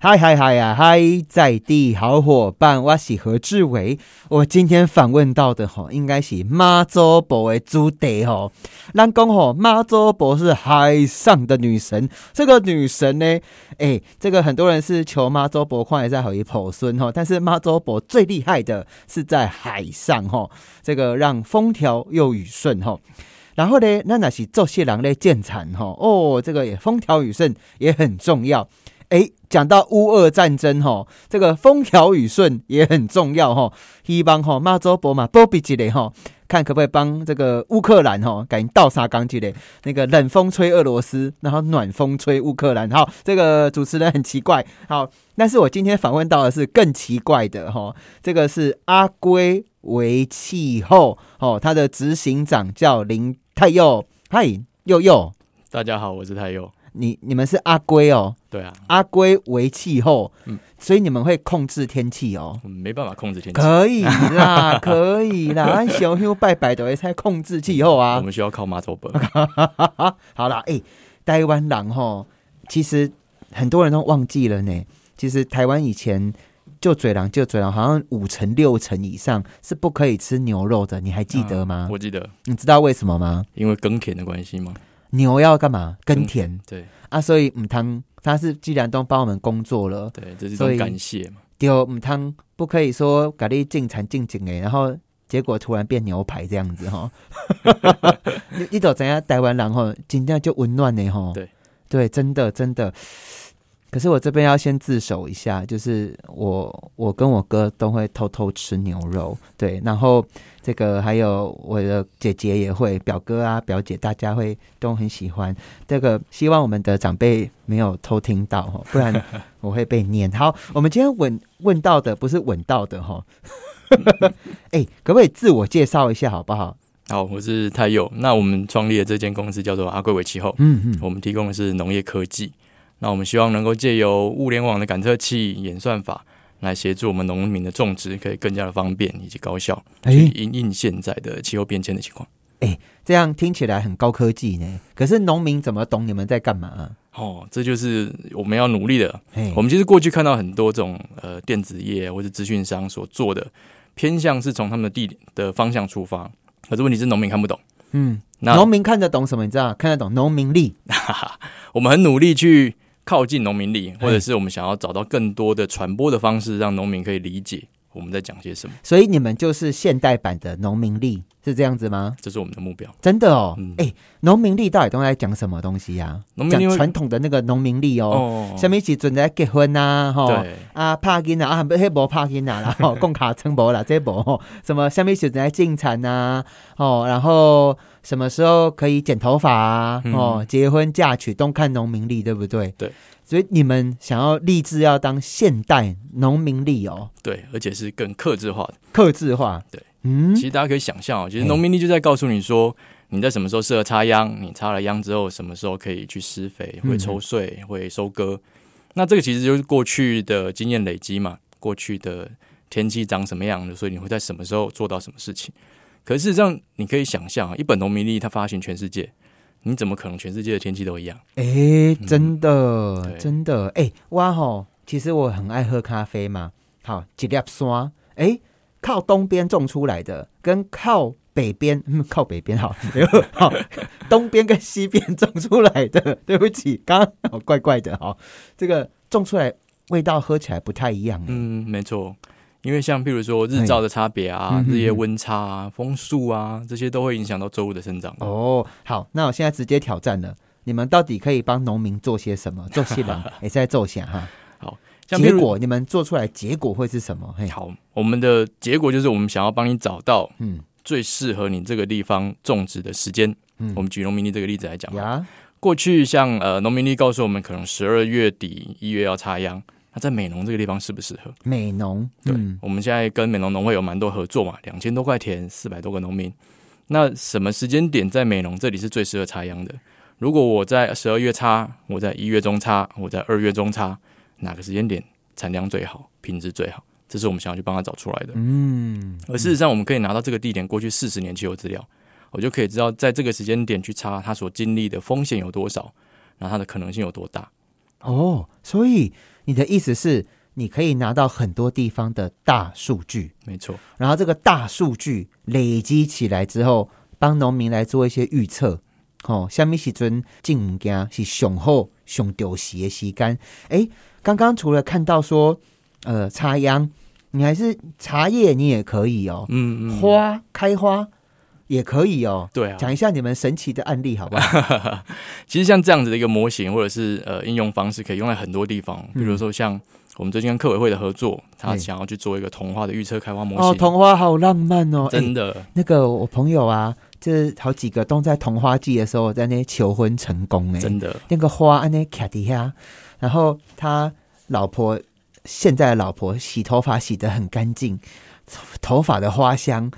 [0.00, 3.98] 嗨嗨嗨呀嗨，在地好伙伴，我是何志伟。
[4.28, 8.52] 我今天访问到的吼，应该是妈祖婆的祖地吼。
[8.94, 12.08] 咱讲吼，妈祖婆是海上的女神。
[12.32, 13.40] 这个女神呢，
[13.78, 20.48] 哎，这个很多人是求妈祖婆快在好一婆孙吼，但是妈祖婆最厉害的是在海上吼，
[20.80, 23.00] 这个让风调又雨顺吼。
[23.56, 28.68] 然后呢，那那是做些人的建产吼，哦，这个也风调雨顺也很重要。
[29.10, 33.72] 哎，讲到乌俄战争哈，这个风调雨顺也很重要哈。
[34.04, 36.12] 希望哈马周博嘛波比之类哈，
[36.46, 39.54] 看可不可以帮这个乌克兰哈，赶紧倒沙钢之类。
[39.84, 42.90] 那个冷风吹俄罗斯，然后暖风吹乌克兰。
[42.90, 44.66] 好，这个主持人很奇怪。
[44.88, 54.04] 好，但是我今天访问到的是更奇怪的哈，这个是阿圭维气候哦，他的执行长叫林泰佑。
[54.28, 54.44] 嗨，
[54.84, 55.32] 佑佑，
[55.70, 56.70] 大家好，我是泰佑。
[56.98, 69.12] 你你们是阿龟哦，对啊，阿龟为气候，嗯，所以你们会控制天气哦，没办法控制天气，可以啦， 可以啦，按小香拜拜都会才控制气候啊，我们需要靠马祖本。
[70.34, 70.80] 好啦，哎，
[71.24, 72.26] 台湾人吼，
[72.68, 73.10] 其实
[73.52, 74.84] 很多人都忘记了呢。
[75.16, 76.32] 其实台湾以前
[76.80, 81.88] 就嘴狼就嘴狼，好像五成六成以上是不可以吃牛肉的，你还记得吗？
[81.90, 83.44] 我记得，你知道为什么吗？
[83.54, 84.72] 因为耕田的关系吗？
[85.10, 85.96] 牛要干嘛？
[86.04, 86.58] 耕田。
[86.66, 91.36] 对啊，所以母汤他是既然都帮我们工作了，对，这是一种感谢嘛。
[91.58, 97.10] 丢母汤不可以说咖喱进产进进诶，然后结果突然变牛排这样子哈。
[98.56, 101.32] 你你都怎样台湾人吼，今天就温暖的吼。
[101.34, 101.48] 对
[101.88, 102.92] 对，真的真的。
[103.90, 110.22] 可是我这边要先自首一下，就是我我跟我哥都会偷偷吃牛肉，对，然后
[110.62, 119.24] 这个还有我的姐姐也会，表哥啊表姐大家会都很喜欢这个，希望我们的长辈没有偷听到哈，不然
[119.60, 120.30] 我会被念。
[120.32, 123.24] 好，我们今天问问到的不是问到的哈，
[124.72, 126.76] 哎，可不可以自我介绍一下好不好？
[127.08, 132.52] 好，我是泰佑，那我们创立的这间公司叫做阿贵伟气候，嗯嗯，我们提供的是农业科技。
[133.00, 136.24] 那我们希望能够借由物联网的感测器演算法，
[136.60, 142.28] 来协助我们农民的种植可以更加的方便以及高效，去应应现在的气候变迁的情况。
[142.60, 144.80] 哎，这样听起来很高科技呢。
[144.96, 146.90] 可是农民怎么懂你们在干嘛？
[147.14, 149.20] 哦，这就是我们要努力的。
[149.54, 153.46] 我们其实过去看到很多这种呃电子业或者资讯商所做的
[153.94, 156.28] 偏向是从他们的地点的方向出发，
[156.68, 157.56] 可是问题是农民看不懂。
[157.92, 159.44] 嗯，农民看得懂什么？
[159.44, 159.72] 你知道？
[159.74, 160.74] 看得懂农民力。
[161.74, 162.74] 我们很努力去。
[163.08, 168.74] 靠近农民力，或者是我们想要找到更多的传播的方式，让农民可以理解我们在讲些什么。
[168.82, 172.14] 所以你们就是现代版的农民力，是这样子吗？
[172.20, 172.86] 这是我们的目标。
[173.00, 176.20] 真的哦，哎，农民力到底都在讲什么东西呀？
[176.50, 186.44] 讲传统的那个农民力哦，下面一起准在结婚呐，哈啊，帕金啊，啊，不是无帕金啊，然后供卡称无啦，这无什么下面时准在进产呐，
[186.76, 190.02] 哦，然后什么时候可以剪头发啊？
[190.14, 192.72] 哦，结婚嫁娶都看农民力，对不对？
[192.78, 192.90] 对。
[193.22, 202.74] 所以你们想要立志要当现代农民力哦，对，而且是更克制化的，克制化，对，嗯，其实大家可以想象哦，其实农民力就在告诉你说，
[203.10, 208.40] 你在什么时候适合插秧，你插了秧之后，什么时候可以去施肥、会抽穗、会收割，
[208.94, 212.30] 那这个其实就是过去的经验累积嘛，过去的
[212.70, 215.52] 天气长什么样的，所以你会在什么时候做到什么事情。
[216.08, 219.12] 可是事实上，你可以想象啊，一本农民历它发行全世界。
[219.64, 221.20] 你怎么可能全世界的天气都一样？
[221.34, 224.64] 哎，真的，真的，哎，哇吼！
[224.86, 226.52] 其实我很爱喝咖啡嘛。
[226.82, 228.40] 好，几粒酸，哎，
[228.80, 232.74] 靠东边种出来的，跟靠北边，嗯靠北边好，
[233.34, 233.52] 好，
[234.08, 238.16] 东边跟西边种出来的， 对不起，刚刚怪怪的哈。
[238.56, 239.52] 这个种出来
[239.90, 241.22] 味道喝起来不太一样。
[241.26, 242.16] 嗯，没错。
[242.68, 248.14] 因为像譬如说日照的差别啊，日夜温差啊，风速啊，这些都会影响到作物的生长。
[248.20, 252.68] 哦，好，那我现在直接挑战了，你们到底可以帮农民做些什么？
[252.68, 254.28] 做些人 也在做些哈。
[254.58, 257.34] 好，结果你们做出来结果会是什么？
[257.38, 263.34] 嘿好，我们的结果就是我们想要帮你找到嗯最适合你这个地方种植的时间。
[263.56, 265.26] 嗯，我们举农民力这个例子来讲啊，
[265.58, 269.62] 过去像呃农民力告诉我们，可能十二月底一月要插秧。
[269.98, 271.32] 在美农这个地方适不适合？
[271.44, 276.32] 美农，对，我们现在跟美农农会有蛮多合作嘛，两千多块田，四百多个农民。
[276.88, 279.74] 那什么时间点在美农这里是最适合插秧的？
[280.18, 283.98] 如果我在十二月插，我在一月中插，我在二月中插，
[284.38, 285.04] 哪个时间点
[285.36, 286.82] 产量最好，品质最好？
[287.08, 288.32] 这是我们想要去帮他找出来的。
[288.34, 291.86] 嗯，而事实上，我们可以拿到这个地点过去四十年气候资料，
[292.30, 295.92] 我就可以知道在这个时间点去插，它所经历的风险有多少，
[296.38, 297.48] 然后它的可能性有多大。
[298.00, 299.12] 哦，所以
[299.44, 308.80] 你的意思是，你可以拿到很多地方的大数据，没错，然后这个大数据累积起来之后，帮农民来做一些预测。
[309.24, 313.36] 哦，下面时阵进物件是上好、上丢时的时间。
[313.68, 313.90] 诶，
[314.22, 315.60] 刚刚除了看到说，
[316.04, 316.88] 呃，插秧，
[317.32, 319.44] 你还是茶叶，你也可以哦。
[319.48, 321.08] 嗯嗯，花开花
[321.68, 322.50] 也可以哦。
[322.52, 324.98] 对啊，讲一下你们神奇的案例好不好？
[325.46, 328.98] 其实像这样子的一个模型或者是呃应用方式，可以用在很多地方。
[329.14, 329.80] 嗯比如说像
[330.16, 342.72] 我们最近跟客委会的合作，他想要去做一个童话的预测开花模哦，型，桐花好浪漫哦，真的那个我朋友啊，这好几个都在童花季的时候在那求婚成功哎，真的那个花安那卡底下，
[343.20, 344.12] 然后他
[344.48, 344.98] 老婆
[345.44, 348.00] 现在的老婆洗头发洗得很干净，
[348.80, 349.88] 头发的花香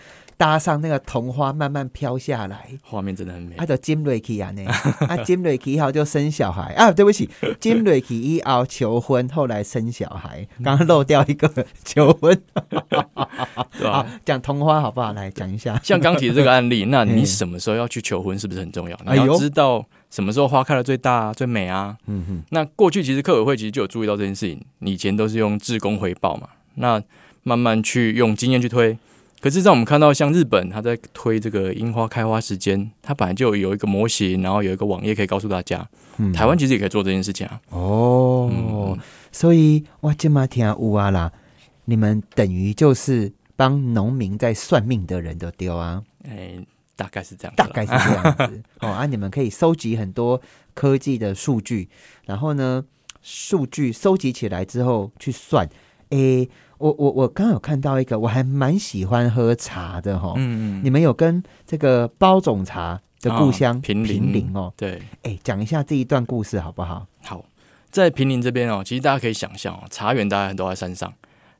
[0.40, 3.66] 搭上那个桐花慢慢飘下来，画面真的很美 啊，。
[3.66, 4.64] 就金瑞奇啊呢，
[5.06, 7.28] 啊金瑞奇以后就生小孩啊，对不起，
[7.60, 11.46] 金瑞奇一熬求婚，后来生小孩，刚刚漏掉一个
[11.84, 12.34] 求婚，
[12.88, 15.12] 对吧、好讲桐花好不好？
[15.12, 18.98] 来讲一下，像刚提的这个案例，那你嗯什么时候要去求婚，是不是很重要？
[19.10, 21.98] 你要知道什么时候花开的最大、最美啊。
[22.06, 27.02] 嗯哼，那过去其实客委会其实就有注意到这件事情，以前都是用自工回报嘛，那
[27.42, 28.96] 慢慢去用经验去推。
[29.40, 35.88] 可是，在我们看到像日本，它在推这个樱花开花时间，它本来就有一个模型，然后有一个网页可以告诉大家。
[36.19, 37.58] 嗯台湾其实也可以做这件事情啊。
[37.70, 38.98] 哦，嗯
[39.32, 41.32] 所以我今嘛听乌啊啦，
[41.87, 46.58] 你们等于就是帮农民在算命的人都丢啊，哎、
[46.94, 47.62] 大概是这样子。
[47.62, 50.38] 大概是这样子 哦啊，你们可以收集很多
[50.75, 51.88] 科技的数据，
[52.26, 52.84] 然后呢，
[53.22, 55.66] 数据收集起来之后去算。
[56.10, 56.48] 诶，
[56.81, 60.81] 我我我刚有看到一个，我还蛮喜欢喝茶的哈、嗯。
[60.81, 67.06] 嗯你们有跟这个包种茶的故乡、啊平林平林哦，对，哎，讲一下这一段故事好不好？
[67.23, 67.44] 好，
[67.91, 71.12] 在平林这边哦，其实大家可以想象哦，茶园大家都在山上，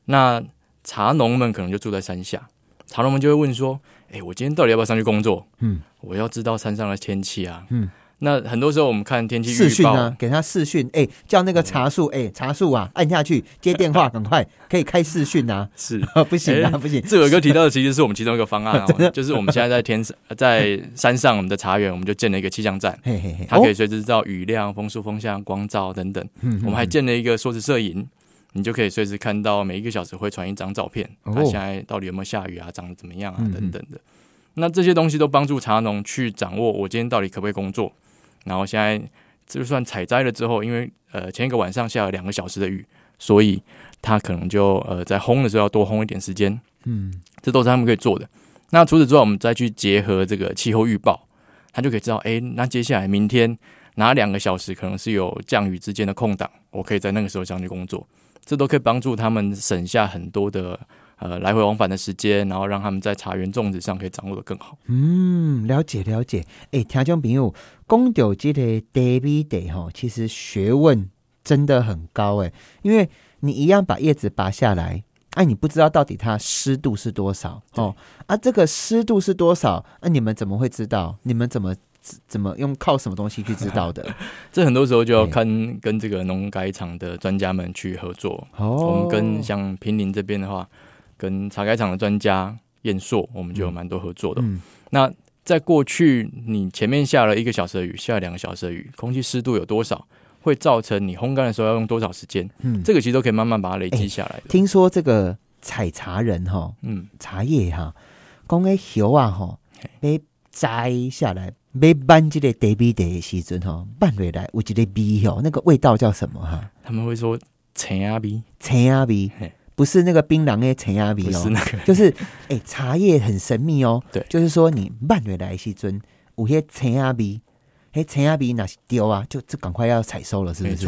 [0.05, 0.43] 那
[0.83, 2.47] 茶农们可能就住在山下，
[2.87, 3.79] 茶农们就会问说
[4.11, 5.45] ：“哎、我今天到底要不要上去工作？
[5.59, 7.87] 嗯我要知道山上的天气啊。”嗯，
[8.23, 15.99] 那很多时候我们看天气预报，视讯啊，给他视讯，哎、叫那个茶树，哎、茶树啊，按下去接电话，赶快可以开视讯啊，是。
[16.29, 22.95] 不行啊，哎不行，志伟哥提到的其实是我们其中一个方案哦， 就是我们现在在天上，在山上我们的茶园，我们就建了一个气象站。
[23.03, 26.23] 嘿嘿嘿，它可以哦随时知道雨量、风速、风向、光照等等。
[26.41, 28.07] 嗯我们还建了一个缩时摄影，
[28.53, 31.33] 你就可以随时看到每一个小时会传一张照片，哦。
[31.35, 33.99] 它现在到底有没有下雨啊，长得怎么样啊，等等的。
[34.53, 37.91] 那这些东西都帮助茶农去掌握我今天到底可不可以工作。
[38.45, 39.01] 然后现在
[39.47, 42.85] 就算采摘了之后，因为呃前一个晚上下了两个小时的雨，
[43.19, 43.61] 所以
[44.01, 46.59] 他可能就呃在烘的时候要多烘一点时间。
[46.85, 48.27] 嗯这都是他们可以做的。
[48.71, 51.27] 那除此之外，我们再去结合这个气候预报，
[51.71, 53.57] 他就可以知道，哎、那接下来明天
[53.95, 58.07] 哪两个小时可能是有降雨之间的空档，我可以在那个时候上去工作，
[58.45, 60.79] 这都可以帮助他们省下很多的
[61.21, 64.77] 呃来回往返的时间，然后让他们在茶园种植上可以掌握的更好。
[64.87, 67.53] 嗯，了解了解，哎、听众朋友，
[67.87, 68.61] 公牛这个
[68.93, 71.09] David Day 哈，其实学问
[71.43, 72.51] 真的很高哎，
[72.81, 73.09] 因为
[73.39, 75.03] 你一样把叶子拔下来。
[75.35, 77.95] 哎、你不知道到底它湿度是多少哦？
[78.25, 79.85] 啊，这个湿度是多少？
[80.01, 81.15] 那、你们怎么会知道？
[81.23, 81.73] 你们怎么
[82.27, 84.05] 怎么用靠什么东西去知道的？
[84.51, 85.47] 这很多时候就要看
[85.79, 88.45] 跟这个农改场的专家们去合作。
[88.57, 90.67] 哦，我们跟像平林这边的话，
[91.21, 94.41] 跟茶改厂的专家燕硕，我们就有蛮多合作的。
[94.41, 94.59] 嗯
[94.89, 95.11] 那
[95.43, 100.07] 在过去，你前面下了一个小时的雨，下了两个小时的雨，空气湿度有多少，
[100.41, 102.49] 会造成你烘干的时候要用多少时间？
[102.61, 104.43] 嗯，这个其实都可以慢慢把它累积下来的。
[104.49, 107.93] 听说这个采茶人哈，嗯，茶叶哈，
[108.47, 109.57] 讲个油啊哈，
[109.99, 110.19] 被
[110.51, 116.71] 摘下来，被搬这个地比地的时阵哈，搬回来有一个味哦，那个味道叫什么哈？
[116.83, 117.39] 他们会说
[117.73, 122.13] 陈阿鼻，陈鸭味嘿，不是那个槟榔诶陈鸭味哦，是那个，就是
[122.49, 124.25] 哎、茶叶很神秘哦，对。
[124.29, 125.99] 就是说你搬回来的时阵
[126.35, 127.41] 有些陈鸭味，
[127.93, 130.87] 嘿，陈鸭味那是丢啊，就就赶快要采收了，是不是？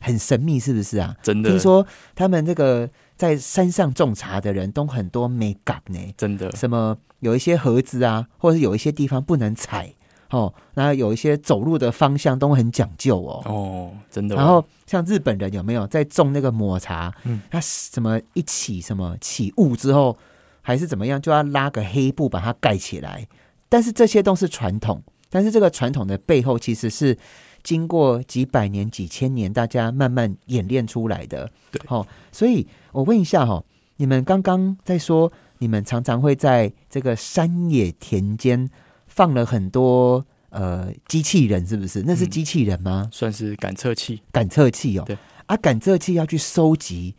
[0.00, 1.14] 很神秘，是不是啊？
[1.22, 1.50] 真的。
[1.50, 1.86] 听，说
[2.16, 9.94] 他们这个在山上种茶的人都很多美感呢，真的，什么有一些盒子啊，或者是有一些地方不能踩
[10.32, 13.42] 哦，然后有一些走路的方向都很讲究哦。
[13.44, 14.38] 哦，真的哦。
[14.38, 17.14] 然后像日本人有没有在种那个抹茶？
[17.24, 20.16] 嗯他什么一起什么起雾之后，
[20.62, 23.28] 还是怎么样，就要拉个黑布把它盖起来。
[23.68, 27.16] 但是这些都是传统，但是这个传统的背后其实是
[27.62, 31.50] 经过几百年、几千年，大家慢慢演练出来的。
[31.70, 33.62] 对好、所以我问一下哈、
[33.96, 38.68] 你们刚刚在说，你们常常会在这个山野田间
[39.14, 42.02] 放了很多呃机器人，是不是？
[42.06, 43.08] 那是嗯机器人吗？
[43.12, 44.22] 算是感测器。
[44.32, 45.04] 感测器哦。
[45.06, 45.16] 对
[45.46, 47.14] 啊，感测器要去收集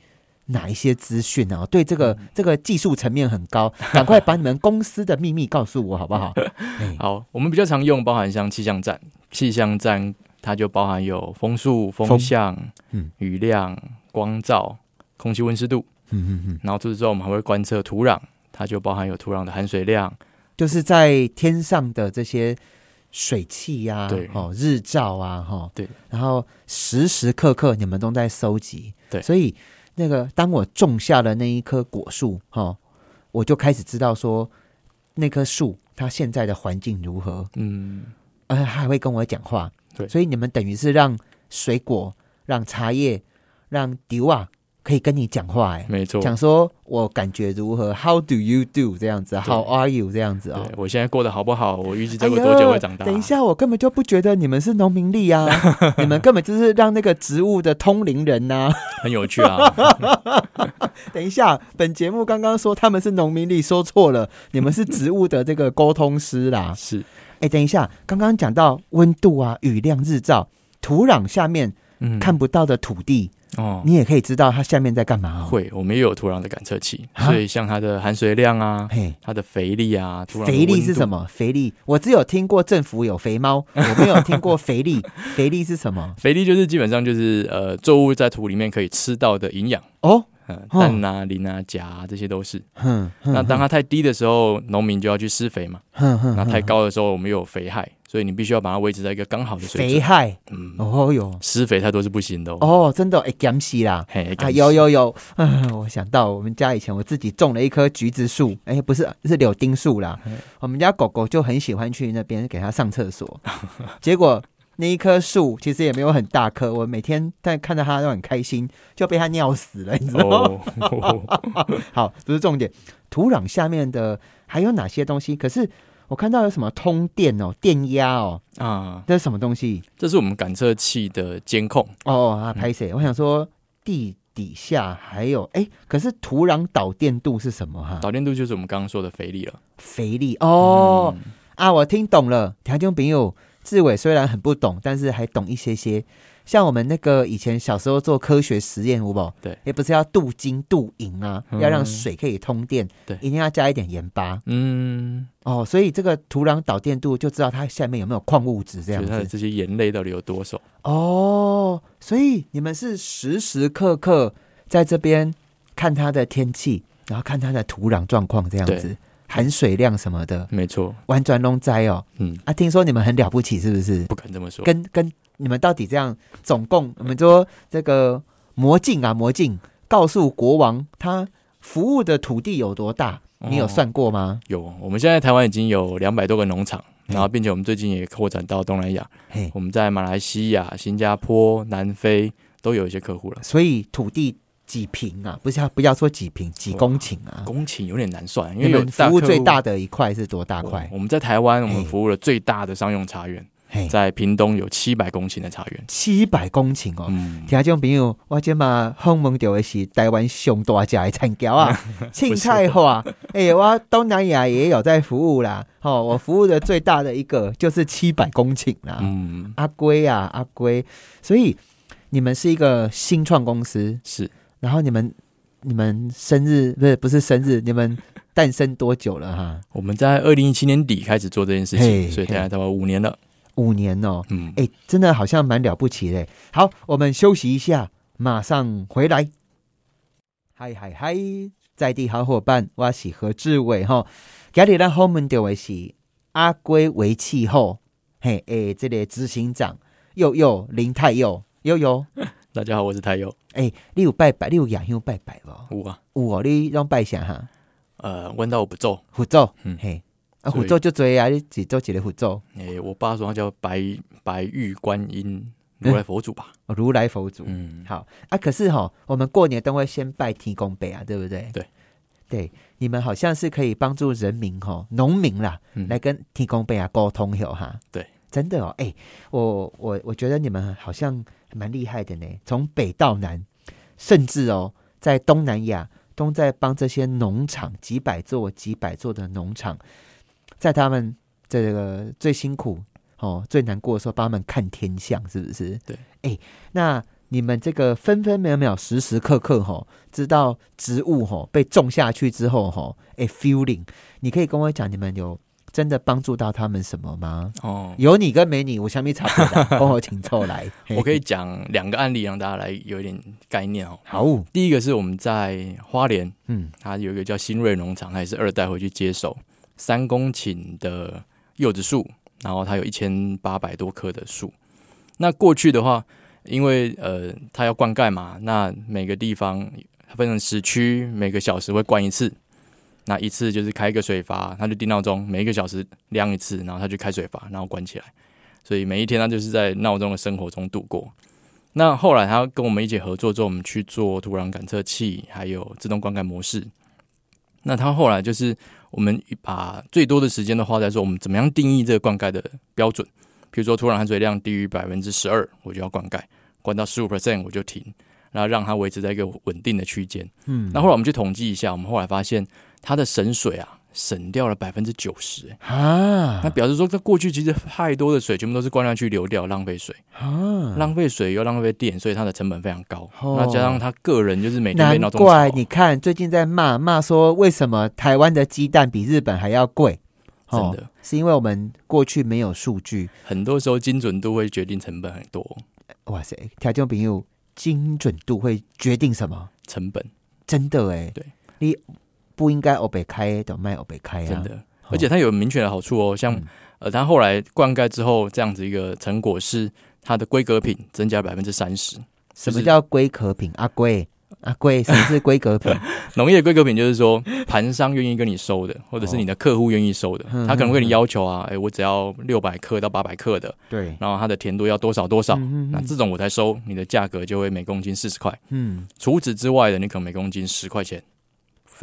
[0.48, 1.68] 哪一些资讯呢？
[1.70, 6.34] 对这个、这个技术层面很高，赶快把你们公司的秘密告诉我好不好？
[6.80, 12.58] 哎好，我们比较常用，包含像气象站，气象站它就包含有风速、风风向、
[12.92, 13.78] 嗯雨量、
[14.12, 14.78] 光照、
[15.18, 18.20] 空气温湿度，嗯嗯嗯，然后除此之后，我们还会观测土壤，
[18.52, 20.12] 它就包含有土壤的含水量，
[20.56, 22.56] 就是在天上的这些
[23.12, 24.30] 水汽呀、对。
[24.34, 29.22] 哦，日照啊，哈，对，然后时时刻刻你们都在收集，对。
[29.22, 29.56] 所以
[29.96, 32.76] 那个当我种下了那一棵果树，哈，
[33.32, 34.50] 我就开始知道说
[35.16, 38.06] 那棵树它现在的环境如何，嗯，
[38.48, 40.08] 而且还会跟我讲话，对。
[40.08, 41.18] 所以你们等于是让
[41.50, 43.22] 水果、让茶叶、
[43.70, 44.50] 让丢啊
[44.84, 46.20] 可以跟你讲话，哎，没错。
[46.22, 50.70] 讲说我感觉如何，How do you do 这样子，How are you 这样子哦。
[50.76, 51.78] 我现在过得好不好？
[51.78, 53.06] 我预计这个哎呀多久会长大？
[53.06, 55.48] 等一，下，我根本就不觉得你们是农民力啊，
[55.98, 58.70] 你们根本就是让那个植物的通灵人呐、
[59.02, 59.74] 很有趣啊。
[61.14, 66.74] 等一下，本节目刚刚说他们是农民力，说错了，你们是植物的这个沟通师啦。
[66.78, 67.04] 是，
[67.40, 70.50] 哎，等一下，刚刚讲到温度啊、雨量、日照、
[70.82, 71.74] 土壤下面
[72.06, 75.48] 嗯，看不到的土地，哦，你也可以知道它下面在干嘛哦。
[75.50, 81.08] 会，我们也有土壤的感测器，啊所以像它的含水量啊，嘿，它的肥力啊，土壤肥力是什？
[81.08, 81.26] 么？
[81.30, 85.02] 肥力，我只有听过政府有肥猫， 我没有听过肥力。
[85.36, 86.14] 肥力是什么？
[86.18, 92.62] 肥力就是基本上就是呃，作物在土里面可以吃到的营养，哦，嗯，哦氮啊、磷啊、钾啊这些都是。
[92.84, 95.80] 嗯，那当它太低的时候，农民就要去施肥嘛。
[95.94, 99.90] 嗯嗯那太高的时候，我们又有肥害，所以你必须要把它维持在一个刚好的水准。
[99.90, 102.58] 肥害，嗯，哦哟，施肥太多是不行的哦。
[102.62, 104.06] 哦，真的哎减死啦。
[104.08, 110.20] 嘿，啊，有有有，嗯，我想到我们家以前我自己种了一棵橘子树，哎，不是是柳丁树啦。
[110.60, 113.42] 我们家狗狗就很喜欢去那边给它上厕所，
[114.00, 114.40] 结果
[114.76, 120.62] 那一棵树其实也没有很大棵，我每天但看到它都很开心，就被它尿死了，你知道吗？
[121.02, 121.24] 哦，
[121.92, 122.72] 好，不是重点，
[123.10, 125.36] 土壤下面的还有哪些东西？
[125.36, 125.68] 可是
[126.08, 129.82] 我看到有什么通电哦，电压哦，啊，这是什么东西？
[129.98, 131.82] 这是我们感测器的监控。
[132.06, 132.94] 哦哦啊，拍谁？
[132.94, 133.48] 我想说
[133.84, 138.00] 地底下还有哎，可是土壤导电度是什么哈？
[138.02, 139.60] 导电度就是我们刚刚说的肥力了。
[139.78, 142.56] 肥力哦、嗯啊，我听懂了。
[142.64, 146.04] 条件朋友，志伟虽然很不懂，但是还懂一些些。
[146.46, 149.34] 像我们那个以前小时候做科学实验，有不？
[149.42, 155.64] 对，也不是要镀金镀银啊，嗯要让水可以通电，对一定要加一点盐巴嗯，哦。
[155.64, 160.60] 所以这个土壤导电度就知道它下面有没有矿物质这样子它的子这些盐类到底有多少？
[160.84, 161.82] 哦。
[162.00, 164.34] 所以你们是时时刻刻
[164.68, 165.34] 在这边
[165.76, 168.98] 看它的天气，然后看它的土壤状况这样子对，
[169.34, 172.06] 含水量什么的，没错，完全弄栽哦。
[172.20, 174.04] 嗯，啊，听说你们很了不起，是不是？
[174.04, 174.64] 不敢这么说。
[174.64, 178.22] 跟跟你们到底这样，总共我们说这个
[178.54, 181.28] 魔镜啊，魔镜告诉国王他
[181.60, 184.40] 服务的土地有多大，你有哦算过吗？
[184.50, 193.42] 有，我们现在台湾已经有两百多个农场，嗯然后并且我们最近也扩展到东南亚，嘿，我们在马来西亚、新加坡、南非都有一些客户了。
[193.42, 194.38] 所以土地
[194.74, 195.40] 几平啊？
[195.44, 197.44] 不是要不要说几平，几公顷啊？
[197.46, 200.90] 公顷有点难算，因你为有服务最大的的一块是多大块？
[200.92, 205.84] 我们在台湾，我嘿们服务了最大的商用茶园，嘿，在屏东有七百公顷的茶园。
[205.88, 207.06] 七百公顷哦。
[207.10, 211.80] 嗯，听众朋友，我今嘛访问到的是台湾上大只的产条啊，
[212.12, 213.06] 青菜花。
[213.34, 215.64] 哎、我东南亚也有在服务啦。
[215.82, 218.98] 哦，我服务的最大的一个就是七百公顷啦。
[219.02, 220.84] 嗯，阿龟啊，阿龟。
[221.22, 221.56] 所以
[222.10, 224.30] 你们是一个新创公司，是
[224.64, 225.14] 然后你们
[225.64, 227.98] 你们生日不是不是生日，你们
[228.34, 229.60] 诞生多久了哈？
[229.74, 233.20] 我们在二零一七年底开始做这件事情，所以大概大概五年了。
[233.56, 234.22] 五年哦。
[234.30, 236.26] 嗯，哎、真的好像蛮了不起的。
[236.54, 239.28] 好，我们休息一下，马上回来。
[240.54, 241.18] 嗨嗨嗨，
[241.76, 244.08] 在地好伙伴，我是何志伟哈。
[244.54, 245.94] 今日咱后门的位是
[246.32, 247.80] 阿圭为气候，
[248.22, 249.78] 嘿诶，这个执行长
[250.14, 252.06] 佑佑林太佑佑佑。
[252.56, 253.36] 大家好，我是台友。
[253.54, 255.76] 哎、你有拜拜，你有雅香拜拜无？
[255.76, 257.50] 有啊，有哦，你让拜啥哈？
[257.98, 260.04] 呃，问到我不咒，佛祖，嗯嘿，
[260.42, 263.82] 啊，所以佛祖就多啊，你只做一个佛祖，诶、我爸说他叫白
[264.24, 266.54] 白玉观音如来佛祖吧。
[266.68, 267.44] 哦如来佛祖。
[267.48, 271.50] 嗯，好啊，可是哈、我们过年都会先拜天公伯啊，对不对？
[271.52, 271.66] 对，
[272.30, 277.80] 对，你们好像是可以帮助人民哈、农民啦，嗯来跟天公伯啊沟通有哈。
[277.92, 278.94] 对，真的哦，哎、
[279.32, 283.44] 我我我觉得你们好像蛮厉害的呢，从北到南，
[283.98, 289.78] 甚至哦，在东南亚都在帮这些农场几百座、几百座的农场，
[290.58, 291.16] 在他们
[291.48, 292.80] 这个最辛苦
[293.20, 295.80] 哦，最难过的时候帮他们看天象，是不是？
[295.86, 296.38] 对，哎，
[296.74, 303.84] 那你们这个分分秒秒、时时刻刻，哈，知道植物哈被种下去之后，哈，哎，feeling，
[304.20, 305.40] 你可以跟我讲，你们有
[305.74, 307.52] 真的帮助到他们什么吗？
[307.64, 310.70] 哦，有你跟没你，我相比差不多，帮 我请凑来。
[310.96, 314.00] 我可以讲两个案例，让大家来有一点概念哦。
[314.04, 319.36] 好，第一个是我们在花莲，嗯，它有一个叫新锐农场，它也是二代回去接手
[319.76, 321.24] 三公顷的
[321.56, 322.08] 柚子树，
[322.44, 324.54] 然后它有一千八百多棵的树。
[325.18, 326.06] 那过去的话，
[326.46, 329.68] 因为呃，它要灌溉嘛，那每个地方
[330.16, 332.32] 分成十区，每个小时会灌一次。
[333.06, 338.06] 那一次就是开一个水阀，他就定闹钟，每一个小时亮一次，然后他就开水阀，然后关起来。
[338.64, 341.12] 所以每一天他就是在闹钟的生活中度过。
[341.74, 346.66] 那后来他跟我们一起合作之后，我们去做土壤感测器，还有自动灌溉模式。
[347.64, 348.56] 那他后来就是
[348.92, 352.42] 我们把最多的时间都花在说，我们怎么样定义这个灌溉的
[352.74, 353.06] 标准。
[353.52, 356.18] 比如说土壤含水量低于百分之十二，我就要灌溉；
[356.62, 357.84] 灌到十五 percent 我就停，
[358.32, 360.26] 然后让它维持在一个稳定的区间。
[360.46, 362.48] 嗯，那后来我们去统计一下，我们后来发现。
[362.84, 366.42] 它的省水啊，省掉了百分之九十啊！
[366.44, 373.10] 那表示说，它过去其实太多的水全部都是灌下去流掉，浪费水啊，浪费水又浪费电，所以它的成本非常高。
[373.22, 380.00] 那加上他个人就是每天被闹钟怪你看最近在骂骂说，为什么台湾的鸡蛋比日本还要贵？
[380.52, 385.58] 真的是因为我们过去没有数据，很多时候精准度会决定成本很多。
[386.06, 387.26] 哇塞，条件朋友
[387.56, 389.50] 精准度会决定什么？
[389.66, 390.06] 成本
[390.46, 391.26] 真的哎，对
[391.60, 391.78] 你。
[392.36, 394.28] 不应该欧北开的卖欧北开啊！
[394.28, 394.60] 真的，
[394.90, 396.16] 而且它有明确的好处哦。
[396.16, 396.40] 像
[396.80, 399.72] 呃，它后来灌溉之后，这样子一个成果是
[400.02, 401.98] 它的规格品增加百分之三十。
[402.36, 403.52] 什么叫规格品？
[403.56, 404.08] 阿贵
[404.42, 405.72] 阿贵，什么是规格品？
[406.18, 415.38] 农业规格品就是说，盘商愿意跟你收的，或者是你的客户愿意收的，他可能会你要求啊，哎，我只要六百克到八百克的，对，然后它的甜度要多少多少，
[415.72, 418.38] 那这种我才收，你的价格就会每公斤四十块。
[418.50, 421.02] 嗯，除此之外的，你可能每公斤十块钱。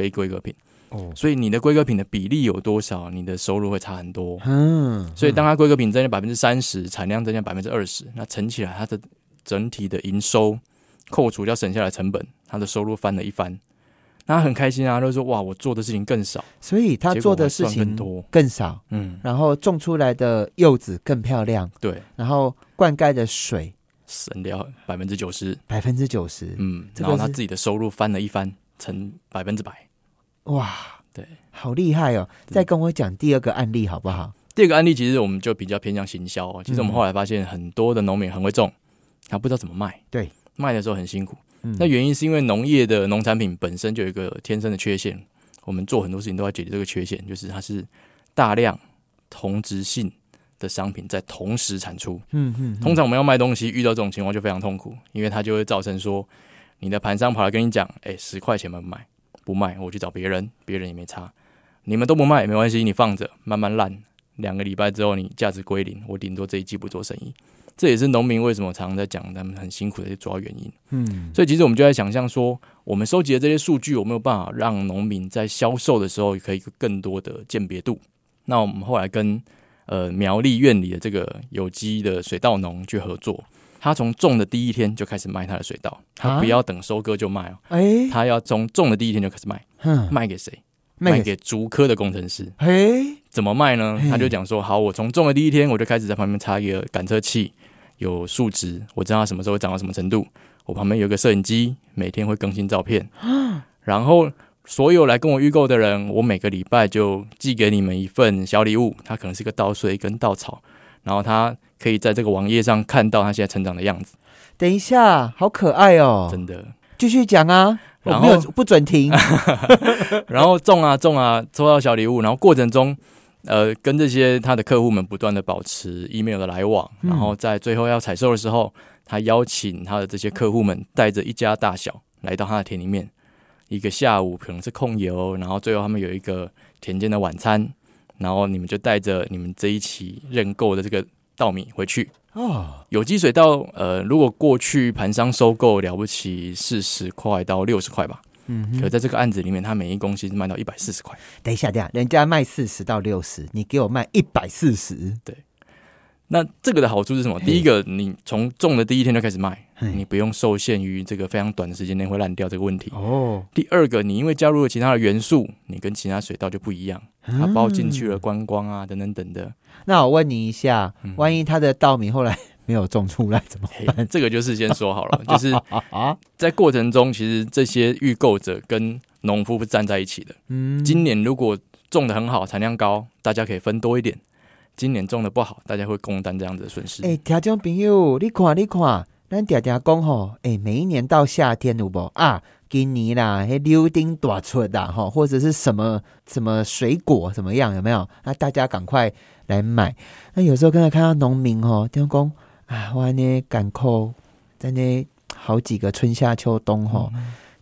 [0.00, 0.54] 非规格品
[0.88, 4.40] 哦，所以你的规格品的比例有多少，你的收入会差很多。
[4.46, 8.98] 嗯，所以当它规格品增加百分之三十，产量增加百分之二十，那乘起来它的
[9.44, 10.58] 整体的营收
[11.10, 13.60] 扣除掉省下来成本，它的收入翻了一番，
[14.26, 18.24] 那他很开心啊，就说哇，我做的事情更少，所以他做的事情更多。
[18.30, 23.72] 更少，嗯，然后种出来的柚子更漂亮，对，然后灌溉的水
[24.06, 29.89] 省掉百分之九十，百分之九十，嗯，然后他自己的收入翻了一番，成百分之百。
[30.50, 30.70] 哇，
[31.12, 32.28] 对，好厉害哦！
[32.46, 34.32] 再跟我讲第二个案例好不好？
[34.54, 36.62] 第二个案例其实我们就比较偏向行销哦。
[36.64, 38.72] 其实我们后来发现，很多的农民很会种，
[39.28, 40.00] 他不知道怎么卖。
[40.10, 41.36] 对，卖的时候很辛苦。
[41.78, 45.22] 那原因是因为农业的农产品本身就有一个天生的缺陷，
[45.64, 47.84] 我们做很多事情都要解决这个缺陷，就是它是
[48.34, 48.78] 大量
[49.28, 50.10] 同质性
[50.58, 52.20] 的商品在同时产出。
[52.32, 52.80] 嗯嗯。
[52.80, 56.26] 通常我们要卖东西，遇到这种情况就非常痛苦，因为它就会造成说，
[56.78, 59.06] 你的盘商跑来跟你讲，哎，十块钱卖不卖？
[59.44, 61.32] 不卖，我去找别人，别人也没差。
[61.84, 64.02] 你们都不卖没关系，你放着慢慢烂，
[64.36, 67.32] 两个礼拜之后你价值归零，我顶多这一季不做生意。
[67.76, 70.70] 这也是农民为什么常常在讲他们很辛苦的主要原因。
[70.90, 77.98] 嗯，所以其实我们就在想象说，我们收集的这些数据有没有办法让农民在销售的时候可以更多的鉴别度？
[78.44, 79.42] 那我们后来跟
[79.86, 83.42] 呃苗栗院里的这个有机的水稻农去合作。
[83.80, 87.56] 他从种的第一天就开始卖他的水稻，他不要等收割就卖哦。
[87.70, 89.64] 哎，他要从种的第一天就开始卖，
[90.10, 90.62] 卖给谁？
[90.98, 92.52] 卖给竹科的工程师。
[92.58, 92.68] 哎，
[93.30, 93.98] 怎么卖呢？
[94.10, 97.54] 他就讲说：好，我从种的第一天我就开始在旁边插一个感测器，
[97.96, 100.26] 有数值，我知道它什么时候长到什么程度。
[100.66, 103.08] 我旁边有个摄影机，每天会更新照片。
[103.80, 104.30] 然后
[104.66, 110.62] 所有来跟我预购的人，我每个礼拜就寄给你们一份小礼物，它可能是个稻穗跟稻草，
[111.02, 111.56] 然后他。
[111.80, 114.16] 可以在这个网页上看到他现在成长的样子。
[114.56, 116.28] 等一下，好可爱哦！
[116.30, 116.62] 真的，
[116.98, 119.10] 继续讲啊，然后不准停。
[120.28, 122.94] 然后种啊种啊，抽到小礼物，然后过程中，
[123.46, 128.70] 呃，跟这些他的客户们不断的保持 email 的来往，然后在最后要采收的时候，
[129.06, 133.08] 他邀请他的这些客户们带着一家大小来到他的田里面，
[133.68, 136.50] 一个下午可能是控油，然后最后他们有一个
[136.82, 137.66] 田间的晚餐，
[138.18, 141.02] 然后你们就带着你们这一期认购的这个。
[141.40, 142.10] 稻米回去。
[142.34, 151.18] 哦，有机水稻，呃，如果过去盘商收购了不起四十块到六十块吧，嗯，可在这个案子里面，他每一公斤卖到一百四十块。
[151.42, 155.34] 等一下，等下，人家卖四十到六十，你给我卖一百四十，对，
[156.32, 157.40] 那这个的好处是什么？
[157.40, 162.88] 第一个，你从种的第一天就开始卖，你不用受限于这个非常短的时间内会烂掉这个问题。
[162.94, 169.52] 哦，第二个，你因为加入了其他的元素，你跟其他水稻就不一样，它包进去了观光啊等等等的。
[169.86, 174.06] 那我问你一下，嗯万一它的稻米后来没有种出来怎么嘿办？
[174.08, 175.50] 这个就事先说好了， 就是
[175.90, 180.32] 啊，在过程中，其实这些预购者跟农夫是站在一起的。
[180.46, 181.58] 嗯，今年如果
[181.90, 184.14] 种的很好，产量高，大家可以分多一点；
[184.80, 187.04] 今年种的不好，大家会共担这样子的损失。
[187.04, 192.42] 哎，听众朋友，你看你看，咱爹爹讲吼，哎，每一年到夏天有无啊？
[192.70, 197.74] 今年啦，迄柳丁大出啦，吼，或者是什么什么水果怎么样？
[197.74, 198.08] 有没有？
[198.24, 199.12] 那大家赶快
[199.48, 199.94] 来买。
[200.32, 202.32] 那有时候刚才看到农民吼，听讲
[202.64, 204.14] 啊，我呢赶扣
[204.58, 207.12] 在那好几个春夏秋冬吼，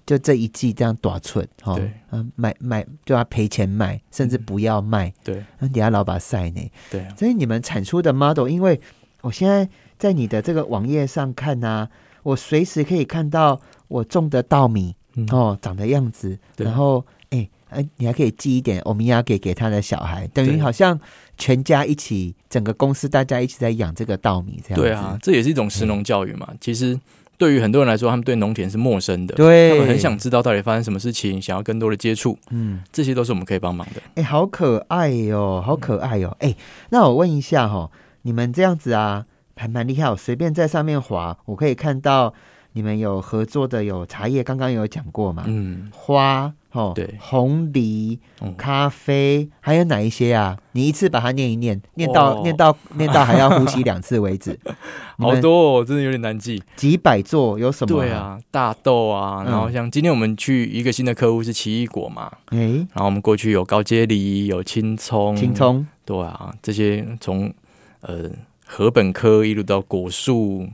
[0.09, 1.93] 就这一季这样大出吼，对。
[2.13, 5.45] 嗯，买买就要赔钱卖，甚至不要卖，对。
[5.59, 6.71] 那底下老把晒呢。
[6.91, 7.03] 对。
[7.03, 8.81] 啊，所以你们产出的 model，因为
[9.21, 9.69] 我现在
[9.99, 11.91] 在你的这个网页上看啊，
[12.23, 15.29] 我随时可以看到我种的稻米嗯。
[15.31, 16.65] 哦长的样子，对。
[16.65, 20.99] 然后哎哎，你还可以寄一点欧米亚给给他的小孩，等于好像
[21.37, 24.81] 全家一起，整个公司大家一起在养这个稻米这样子。
[24.81, 26.51] 对啊，这也是一种食农教育嘛。
[26.63, 26.99] 其实
[27.39, 34.03] 对于很多人来说，他们对农田是陌生的，对，他们很想知道到底发生什么事情，想要更多的接触，嗯，这些都是我们可以帮忙的。
[34.17, 36.55] 哎，好可爱哟、好可爱哟、哎，
[36.91, 37.91] 那我问一下哈、
[38.23, 39.25] 你们这样子啊，
[39.57, 42.35] 还蛮厉害、我，随便在上面滑，我可以看到
[42.73, 50.57] 你们有合作的有茶叶，刚刚有讲过嘛，嗯，花哦，对红梨、嗯咖啡，还有哪一些啊？
[50.73, 54.57] 你一次把它念一念，念到、哦念到念到还要呼吸两次为止，
[55.19, 56.63] 好多哦，真的有点难记。
[56.77, 57.99] 几百座有什么？
[58.01, 67.53] 对，啊，大豆啊，嗯然后像今天我们去一个新的客户是奇异果嘛，哎，然后我们过去有高阶梨，有青葱，青，葱，对啊，这些从
[68.03, 68.31] 呃
[68.67, 70.69] 禾本科一路到果树，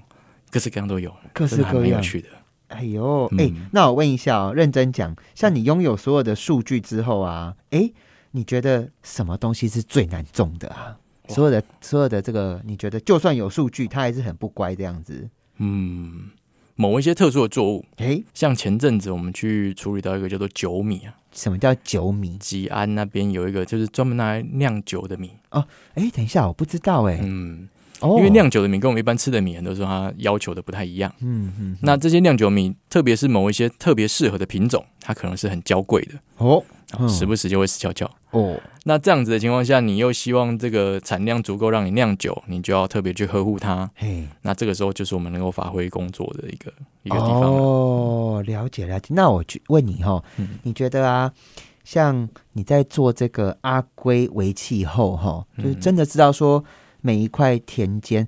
[0.50, 1.74] 各式各样都有，各式各样。
[1.80, 2.28] 蛮有趣的。
[2.74, 3.38] 哎呦，嗯。
[3.40, 7.90] 哎、那我问一下哦，认真讲，像你拥有所有的数据之后啊，哎，
[8.32, 10.98] 你觉得什么东西是最难种的啊？
[11.28, 15.30] 所有的所有的这个，你觉得就算有数据，它还是很不乖这样子？
[15.56, 16.30] 嗯，
[16.74, 22.36] 某一些特殊的作物，哎，像前阵子我们去处理到一个叫做酒米啊，什么叫酒米？
[22.36, 25.30] 吉安那边有一个就是专门拿来酿酒的米。
[25.50, 27.68] 哦，哎，等一下，我不知道哎、嗯，
[28.04, 31.12] 哦，因为，酿酒的米跟我们一般吃的米，很多时候它要求的不太一样。
[31.20, 36.62] 嗯嗯，那这些酿酒米，特别是某一些特别适合的品种，它可能是很娇贵的，哦，
[36.98, 38.08] 嗯时不时就会死翘翘。
[38.30, 43.88] 哦，那这样子的情况下，你又希望这个产量足够让你酿酒，你就要特别去呵护它。
[43.94, 46.72] 嘿，那这个时候就是我们能够发挥工作的一个
[47.04, 47.48] 一个地方了。
[47.48, 49.06] 哦，了解了解。
[49.10, 51.32] 那我去问你哈、嗯你觉得啊，
[51.84, 56.62] 像你在做这个阿龟为气候哈，嗯就是真的知道说
[57.04, 58.26] 每一块田间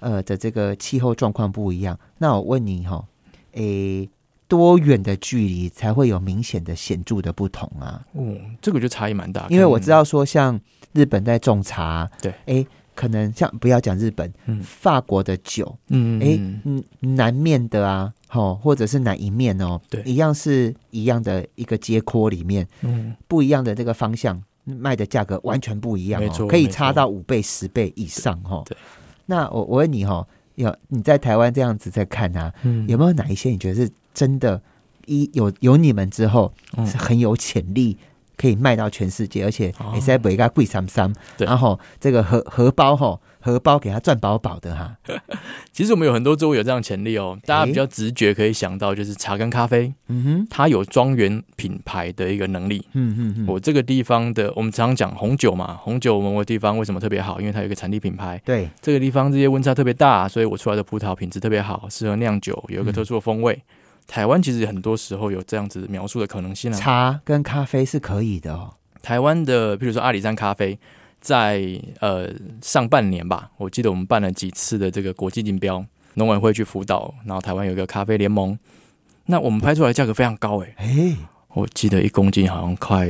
[0.00, 1.96] 呃的这个气候状况不一样。
[2.18, 3.04] 那我问你哈、
[3.52, 4.08] 诶，
[4.48, 8.04] 多远的距离才会有明显的显著的不同啊？
[8.14, 9.46] 哦，这个就差异蛮大。
[9.48, 10.60] 因为我知道说，像
[10.92, 24.42] 日本在种茶，对，诶，可能像不要讲日本，嗯法国的酒，嗯，诶，嗯嗯，南面的啊，吼，或者是哪一面哦，对一样是一样的一个街廓里面，嗯，不一样的这个方向
[24.74, 28.62] 卖的价格完全不一样、哦，可以差到五倍、十倍以上哈、哦。
[28.66, 28.76] 对，
[29.26, 32.86] 那我我问你哈、哦，有你在台湾这样子在看啊，嗯。
[32.88, 34.60] 有没有哪一些你觉得是真的，
[35.06, 36.86] 一有有你们之后嗯。
[36.86, 37.96] 是很有潜力？
[38.36, 39.92] 可以卖到全世界，而且哦。
[39.94, 44.96] 也是在北个贵三三，然后这个荷荷包哈，荷包给他赚饱饱的哈。
[45.72, 47.38] 其实我们有很多作物有这样的潜力哦。
[47.46, 52.84] 大家比较直觉可以想到就是茶跟咖啡，嗯哼，它有庄园品牌的一个能力。
[52.94, 57.38] 嗯嗯嗯，我这个地方的，我们常常讲红酒嘛，红酒某个地方为什么特别好？
[57.40, 58.40] 因为它有一个产地品牌。
[58.44, 63.62] 对，这个地方这些温差特别大，所以我出来的葡萄品质特别好，适合酿酒，有一个特殊的风味。
[64.06, 66.74] 台湾其实很多时候有这样子描述的可能性啊。
[66.76, 68.74] 茶跟咖啡是可以的哦。
[69.02, 70.78] 台湾的，比如说阿里山咖啡，
[71.26, 71.60] 在
[71.98, 72.30] 呃
[72.62, 75.84] 上半年吧，我记得我们办了几次的这个国际竞标，
[76.14, 78.56] 农委会去辅导，然后台湾有一个咖啡联盟，
[79.24, 81.16] 那我们拍出来的价格非常高诶、哎，
[81.48, 83.08] 我记得一公斤好像快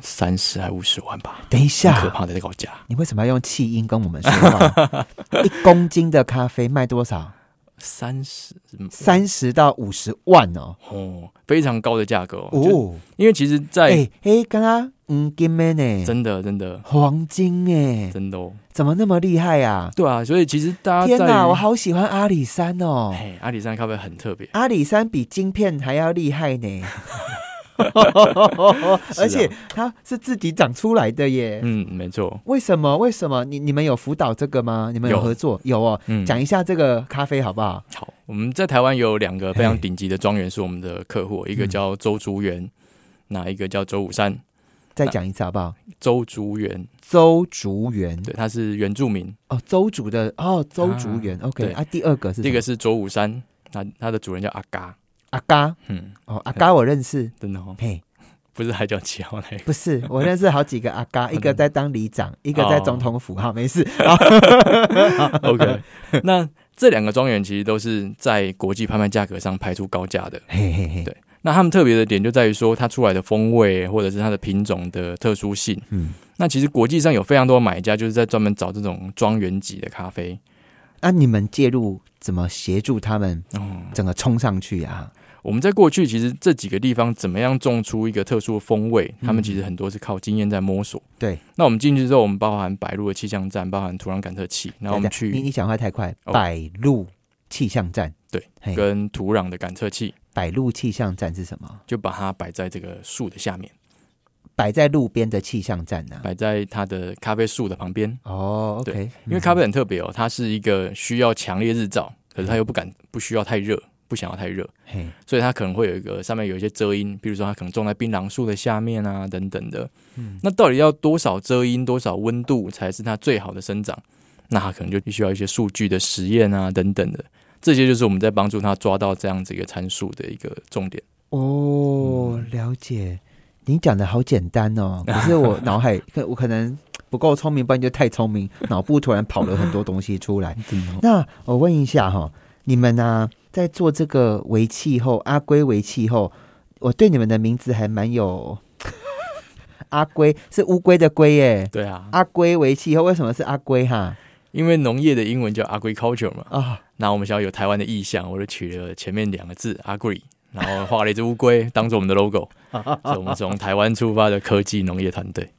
[0.00, 5.06] 三十还五十万吧，等一下可，怕的高价，你为什么要用气音跟我们说话？
[5.42, 7.32] 一公斤的咖啡卖多少？
[7.78, 8.54] 三十
[8.90, 10.76] 三十到五十万哦。
[10.88, 16.04] 哦，非常高的价格哦，哦，因为其实在，哎哎，刚刚嗯，金妹呢？
[16.04, 19.90] 真的真的黄金哎，真的哦，怎么那么厉害呀？
[19.94, 23.14] 对啊，所以其实大家天哪，我好喜欢阿里山哦。
[23.16, 26.82] 嘿，阿里山咖啡很特别，阿里山比晶片还要厉害呢。
[29.18, 31.60] 而且它是自己长出来的耶。
[31.62, 32.40] 嗯，没错。
[32.46, 32.96] 为什么？
[32.96, 33.44] 为什么？
[33.44, 34.90] 你你们有辅导这个吗？
[34.92, 35.60] 你们有有合作？
[35.62, 36.00] 有哦。
[36.06, 37.84] 嗯，讲一下这个咖啡好不好？
[37.94, 42.68] 好，我们在台湾有两个非常顶级的庄园是我们的客户，一个嗯叫周竹园，
[43.28, 44.38] 那一个叫周武山。
[44.96, 45.74] 再讲一次好不好？
[46.00, 49.32] 周竹园，周竹园对，他是原住民。
[49.48, 51.38] 哦，周竹的哦，周竹园。
[51.40, 53.42] OK 啊，第二个是这个是周武山，
[53.74, 54.96] 那他的主人叫阿嘎。
[55.30, 57.30] 阿嘎嗯，哦，阿嘎我认识。
[57.38, 58.02] 真的哦，嘿，
[58.54, 59.64] 不是海角七号那个。
[59.64, 63.34] 不是，我认识好几个阿嘎， 一个在当里长，一个在总统府。
[63.34, 63.86] 哈，没事。
[65.42, 65.82] OK，
[66.22, 70.40] 那这两个庄园其实都是在国际拍卖价格上拍出高价的。
[70.48, 71.14] 嘿嘿嘿，对
[71.46, 75.80] 那他们特别的点就在于说，它出来的风味或者是它的品种的特殊性。
[75.90, 80.36] 嗯，那其实国际上有非常多的买家就是在专门找这种庄园级的咖啡。
[81.02, 83.60] 那、你们介入怎么协助他们哦，
[83.94, 85.08] 整个冲上去啊？
[85.42, 91.00] 我们在过去其实这几个地方怎么样种出一个特殊的风味，他们其实很多是靠经验在摸索。
[91.16, 97.06] 对，那我们进去之后，我们包含白鹿的气象站，包含土壤感测器，然后我们去你你讲话太快，哦百路
[97.48, 98.42] 气象站，对，
[98.74, 101.80] 跟土壤的感测器，百路气象站是什么？
[101.86, 103.72] 就把它摆在这个树的下面，
[104.54, 108.18] 摆在路边的气象站呢、摆在它的咖啡树的旁边。
[108.22, 119.88] 哦对因为咖啡很特别哦，它是一个需要强烈日照，可是它又不敢不需要太热，不想要太热，嘿，所以它可能会有一个上面有一些遮阴，比如说它可能种在槟榔树的下面啊等等的。
[120.16, 123.98] 嗯那到底要多少遮阴、多少温度才是它最好的生长？
[124.50, 127.24] 那它可能就必须要一些数据的实验啊等等的。
[127.60, 131.02] 这些就是我们在帮助他抓到这样子一个参数的一个重点。
[131.30, 133.20] 哦，了解。
[133.68, 136.78] 你讲的好简单哦， 可是我脑海可我可能
[137.10, 140.56] 不够聪明，不然就太聪明，脑部突然跑了很多东西出来。
[141.02, 142.30] 那我问一下哈、
[142.64, 146.30] 你们呢、在做这个为气候阿龟为气候，
[146.78, 148.56] 我对你们的名字还蛮有。
[149.90, 154.16] 阿龟是乌龟的龟耶，对啊，阿龟为气候，为什么是阿龟哈？
[154.52, 160.20] 因为农业的英文叫 agriculture 嘛，啊、那我们想要有台湾的意象，我就取了前面两个字 agri，
[160.52, 165.50] 然后画了一只乌龟 当做我们的 logo，所以我们从台湾出发的科技农业团队。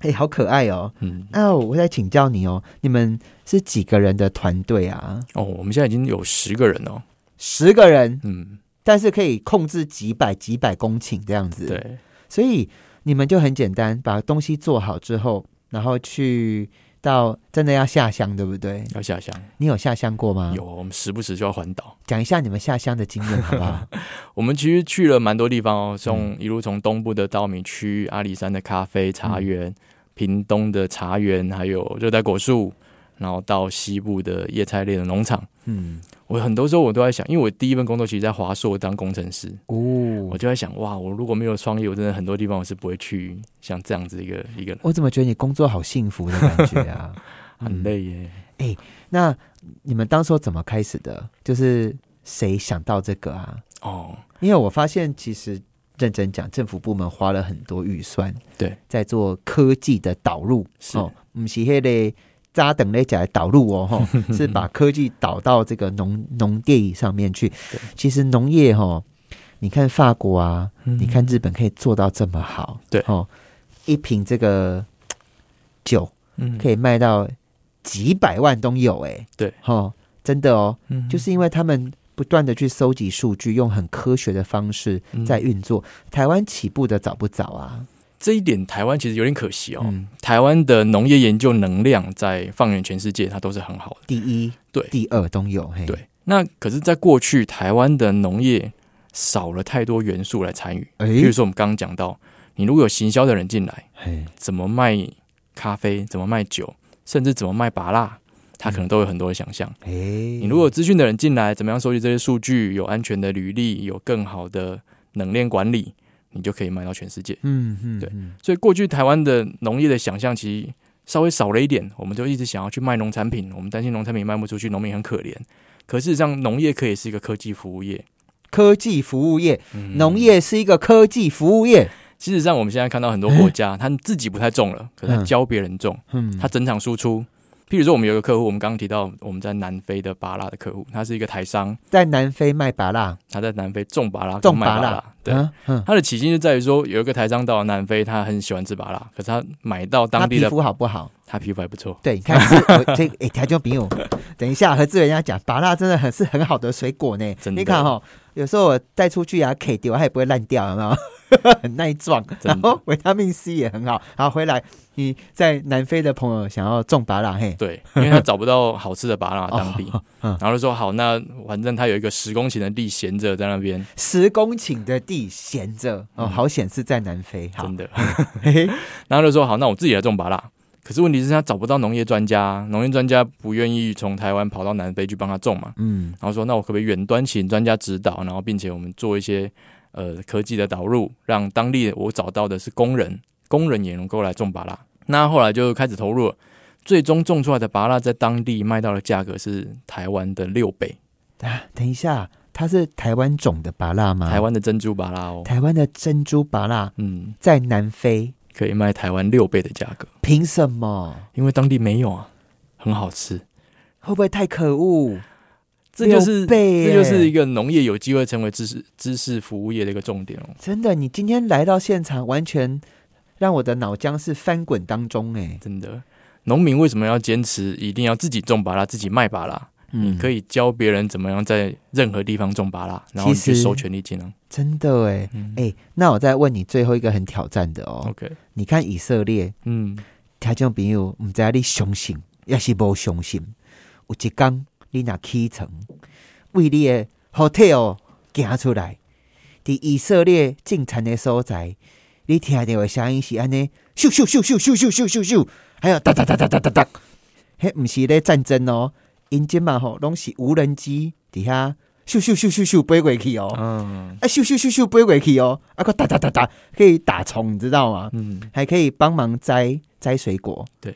[0.00, 0.92] 哎、好可爱哦。
[1.00, 5.18] 嗯，那我再请教你哦，你们是几个人的团队啊？
[5.32, 7.02] 哦，我们现在已经有十个人哦。
[7.38, 12.68] 十个人，嗯，但是可以控制几百几百公顷这样子。，对，所以
[13.04, 16.68] 你们就很简单，把东西做好之后，然后去
[17.04, 18.82] 到真的要下乡，对不对？
[18.94, 19.34] 要下乡。
[19.58, 20.54] 你有下乡过吗？
[20.56, 21.96] 有，，我们时不时就要环岛。
[22.06, 23.86] 讲一下你们下乡的经验好不好？
[24.34, 29.74] 我们其实去了蛮多地方哦，嗯从一路从东部的稻米区、阿里山的咖啡茶园、嗯
[30.14, 32.72] 屏东的茶园，还有热带果树，
[33.18, 35.42] 然后到西部的叶菜类的农场。
[35.66, 39.76] 嗯，我很多时候我都在想，因为我第一份工作其实在华硕当工程师，哦
[40.30, 47.12] 我，就在想，哇，我如果没有创业，我真的很多地方我是不会去像这样子一个一个我怎么觉得你工作好幸福的感觉啊？
[47.58, 48.30] 很累耶。
[49.10, 49.36] 那
[49.82, 51.28] 你们当初怎么开始的？
[51.42, 53.58] 就是谁想到这个啊？
[53.82, 55.60] 哦，因为我发现其实
[55.98, 62.16] 认真讲，政府部门花了很多预算，对，在做科技的导入，是哦，不是迄个
[62.54, 67.80] 扎等类讲导入哦，哈， 是把科技导到这个农农地上面去对。
[67.96, 69.02] 其实农业哈，
[69.58, 73.26] 你看法国啊，嗯你看日本可以做到这么好，对哦，
[73.84, 74.82] 一瓶这个
[75.84, 77.28] 酒嗯可以卖到
[77.82, 85.82] 几百万都有，哎，对，哦，真的哦，嗯就是因为他们不断的去收集数据，用很科学的方式嗯在运作。
[86.12, 87.84] 台湾起步的早不早啊？
[88.24, 89.82] 这一点台湾其实有点可惜哦。
[89.84, 93.96] 嗯，台湾的农业研究能量在放眼全世界，它都是很好的。
[94.06, 95.68] 第一、对第二都有。
[95.68, 98.72] 嘿，对，那可是，在过去台湾的农业
[99.12, 100.88] 少了太多元素来参与。
[100.96, 102.18] 哎，比如说，我们刚刚讲到，
[102.54, 104.96] 你如果有行销的人进来，嘿，怎么卖
[105.54, 108.16] 咖啡，怎么卖酒，甚至怎么卖拔蜡，
[108.56, 109.70] 他可能都有很多的想象。
[109.82, 114.80] 哎，你如果有资讯的人进来，怎么样收集这些数据，有安全的履历，有更好的
[115.12, 115.92] 冷链管理，
[116.34, 117.36] 你就可以卖到全世界。
[117.42, 120.74] 嗯嗯，对嗯所以过去台湾的农业的想象其实
[121.06, 125.34] 稍微少了一点，我们就一直想要去卖农产品，我们担心农产品卖不出去，农民很可怜。
[125.86, 128.04] 可事实上，农业可以是一个科技服务业，
[128.50, 131.88] 科技服务业，嗯农业是一个科技服务业。
[132.18, 137.22] 事实上，我们现在看到很多国家，他自己不太种了，可是他嗯教别人种，嗯，他整场输出。
[137.68, 145.32] 譬如说，我们有一个客户，我们刚刚提到我们在南非的巴拉的客户，他是一个台商，在南非卖巴拉，他在南非种巴拉，种巴拉，对。
[145.34, 151.10] 嗯嗯，他的起心就在于说，有一个台商到了南非，他很喜欢吃巴拉，可是他买到他当地的，皮肤好不好？
[151.26, 151.98] 他皮肤还不错。
[152.02, 153.88] 对，你看是我这哎，台中朋友，
[154.36, 157.34] 等一下和志伟人家讲，巴拉真的很是很好的水果呢。
[157.40, 158.02] 真的你看哈、哦，
[158.34, 160.94] 有时候我带出去啊，K 丢它也不会烂掉，有没有？
[161.62, 164.00] 很耐撞，然后维他命 C 也很好。
[164.16, 164.62] 好，回来
[164.96, 169.90] 你在南非的朋友想要种芭拉，嘿，对，因为他找不到好吃的芭拉 当地，
[170.22, 170.36] 嗯。
[170.40, 176.30] 然后就说好，那反正他有一个十公顷的地闲着在那边，十公顷的地闲着，哦，嗯。
[176.30, 177.88] 好显示在南非，真， 的。
[179.08, 180.42] 然后就说好，那我自己来种芭拉。
[180.82, 185.72] 可是问题是他找不到农业专家，农业专家不愿意从台湾跑到南非去帮他种嘛。
[185.78, 186.12] 嗯。
[186.20, 189.50] 然后说，那我可不可以远端请专家指导，然后并且我们做一些
[189.94, 194.78] 呃科技的导入，让当地我找到的是工人，工人也能够来种芭拉。
[195.06, 196.36] 那后来就开始投入了，
[196.84, 200.98] 最终种出来的芭拉在当地卖到的价格是台湾的六倍，
[201.40, 204.30] 啊，等一下，它是台湾种的芭拉吗？
[204.30, 211.16] 台湾的珍珠芭拉哦，台湾的珍珠芭拉嗯，在南非，可以卖台湾六倍的价格，凭什么？
[211.34, 212.28] 因为当地没有啊，
[212.76, 213.40] 很好吃。
[214.00, 215.18] 会不会太可恶？
[215.94, 220.50] 这就是这就是一个农业有机会成为知识知识服务业的一个重点哦。
[220.58, 222.80] 真的，你今天来到现场，完全
[223.38, 226.02] 让我的脑浆是翻滚当中，哎，真的，
[226.44, 229.68] 农民为什么要坚持一定要自己种芭拉，自己卖芭拉？
[229.92, 234.32] 你可以以教别人怎么样在任何地方种芭拉，然后去收权利金啊。
[234.50, 239.96] 真的哎嗯哎，那我再问你最后一个很挑战的哦，OK，你看以色列，嗯，
[240.40, 243.40] 听众朋友，唔知道你相信，也是无相信。
[244.08, 245.68] 有一天，你若起床，
[246.52, 247.98] 为你的 hotel
[248.32, 248.98] 行出来，
[249.64, 251.74] 伫以色列进餐的所在，
[252.26, 255.48] 你听到的声音是安尼，咻咻咻咻咻咻咻咻咻，
[255.80, 256.88] 还有哒哒哒哒哒哒哒，
[257.58, 258.92] 迄毋是咧战争哦，
[259.30, 261.74] 因即嘛吼，拢是无人机伫遐
[262.06, 263.48] 咻咻咻咻咻飞过去哦，
[264.20, 268.10] 啊咻咻咻咻飞过去哦，啊个哒哒哒哒可以打虫，你知道吗？
[268.12, 270.64] 嗯，还可以帮忙摘摘水果。
[270.80, 270.94] 对，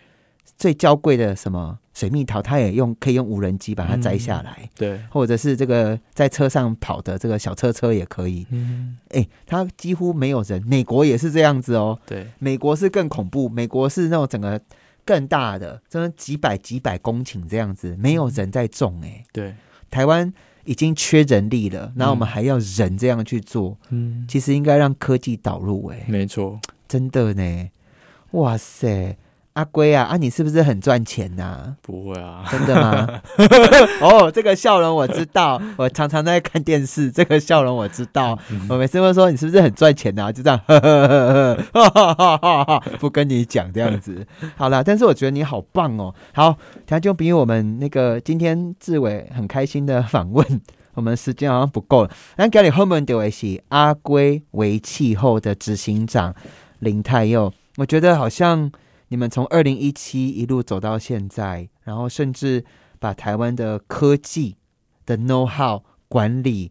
[0.58, 8.46] 最娇贵的什么水蜜桃，它也用可以用无人机把它摘下来，对，或者是这个在车上跑的这个小车车也可以。
[8.50, 10.62] 嗯，哎、它几乎没有人。
[10.66, 14.60] 美国也是这样子哦，对，美国是更恐怖，美国是那种整个
[15.04, 19.54] 更大的，真的几百几百公顷这样子，没有人在种、哎，对，
[19.90, 20.32] 台湾
[20.64, 26.04] 已经缺人力了，然后我们还要人这样去做，嗯，其实应该让科技导入、哎。
[26.08, 27.70] 没错，真的呢，
[28.32, 29.16] 哇塞，
[29.54, 33.20] 阿龟啊，啊，你是不是很赚钱呐、不会啊， 真的吗？
[34.00, 38.38] 哦，这个笑容我知道，我常常在看电视，这个笑容我知道。
[38.68, 40.60] 我每次会说你是不是很赚钱呐、就这样，
[43.00, 44.24] 不跟你讲这样子。
[44.56, 46.14] 好了，但是我觉得你好棒哦。
[46.32, 46.56] 好，
[46.86, 50.60] 他就比，我们那个今天志伟很开心的访问。
[50.94, 56.34] 我们时间好像不够了，那给你后面的是阿龟为气候的执行长
[56.80, 57.52] 林泰佑。
[57.76, 58.68] 我觉得好像
[59.08, 62.64] 你们从二零一七一路走到现在，然后甚至
[62.98, 64.56] 把台湾的科技
[65.06, 66.70] 的 know how 管理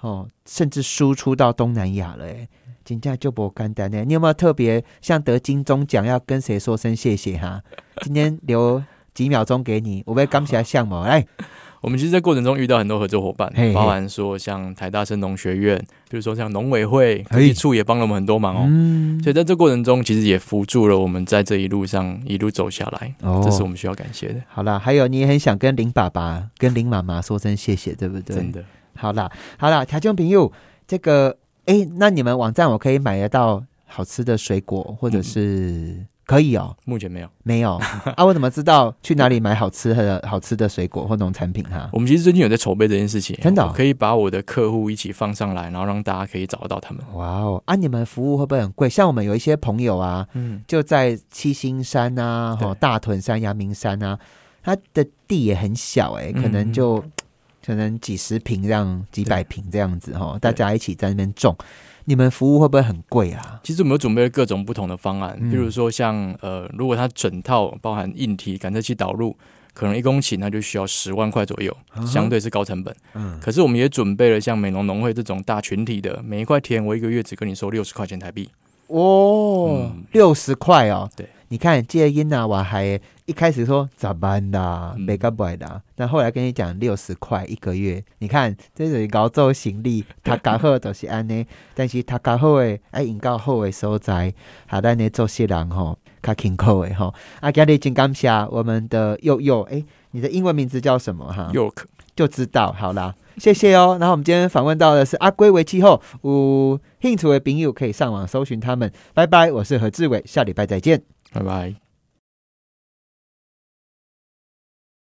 [0.00, 2.48] 哦，甚至输出到东南亚了，哎，
[2.84, 4.04] 金价就不简单呢。
[4.04, 7.62] 你有没有特别像得金钟奖要跟谁说声谢谢哈？
[8.02, 8.82] 今天留
[9.14, 11.26] 几秒钟给你，我被感谢项目来。
[11.80, 15.78] 我们其实，在过程中遇到很多合作伙伴嘿嘿，包含说像台大生农学院，
[16.10, 18.64] 比如说像农委会、科嘿技处也帮了我们很多忙哦。
[18.66, 28.36] 嗯，所以在这过程中，其实也辅助了我们在这一路上一路走下来，哦这是我们需要感谢的，好啦，还有你也很想跟林爸爸、跟林妈妈说声谢谢，对不对？
[28.36, 28.64] 真的。
[28.96, 30.50] 好啦，好啦，台中朋友，
[30.88, 31.36] 这个，
[31.66, 36.76] 哎，那你们网站我可以买得到好吃的水果，或者是、可以哦？
[36.84, 37.76] 目前没有，没有
[38.14, 38.22] 啊？
[38.22, 41.88] 我怎么知道去哪里买好吃的好吃的水果或农产品哈？
[41.90, 47.02] 我们其实最近有在筹备这件事情，真的哦可以把我的客户一起放上来，然后让大家可以找得到他们。
[47.14, 47.62] 哇哦！
[47.64, 48.90] 啊，你们服务会不会很贵？
[48.90, 54.18] 像我们有一些朋友啊，嗯，就在七星山啊、大屯山、阳明山啊，
[54.62, 57.02] 它的地也很小哎、可能嗯就、
[57.64, 61.56] 可能几十平这样、几百平这样子哈，大家一起在那边种。
[62.08, 63.60] 你们服务会不会很贵啊？
[63.62, 69.36] 其实我们有准备了各种不同的方案，嗯比如说像呃，如果它整套包含硬体感测器导入，
[69.74, 72.96] 可能一公顷那就需要十万块左右，相对是高成本。
[73.12, 78.48] 嗯，可是我们也准备了像美农农会这种大群体的，每一块田我一个月只跟你收六十块钱台币。
[78.86, 81.10] 哦嗯，六十块哦。
[81.14, 94.32] 对，你看这音啊，我还一开始说咋办啦，嗯没个不啦，但后来跟你讲六十块一个月，你看这是高做行李，他家好都是安尼，但是他家好诶，爱引到好诶所在，
[94.64, 97.12] 还咱呢做些人吼，较勤苦诶吼。
[97.40, 101.84] 啊，今日真感谢我们的佑佑，诶，你的英文名字叫什么哈？York，
[102.16, 103.98] 就知道，好啦，谢谢哦。
[104.00, 108.90] 然后我们今天访问到的是阿龟为气候，有兴趣的朋友可以上网搜寻他们。
[109.12, 111.02] 拜拜，我是何志伟，下礼拜再见。
[111.30, 111.87] 拜拜。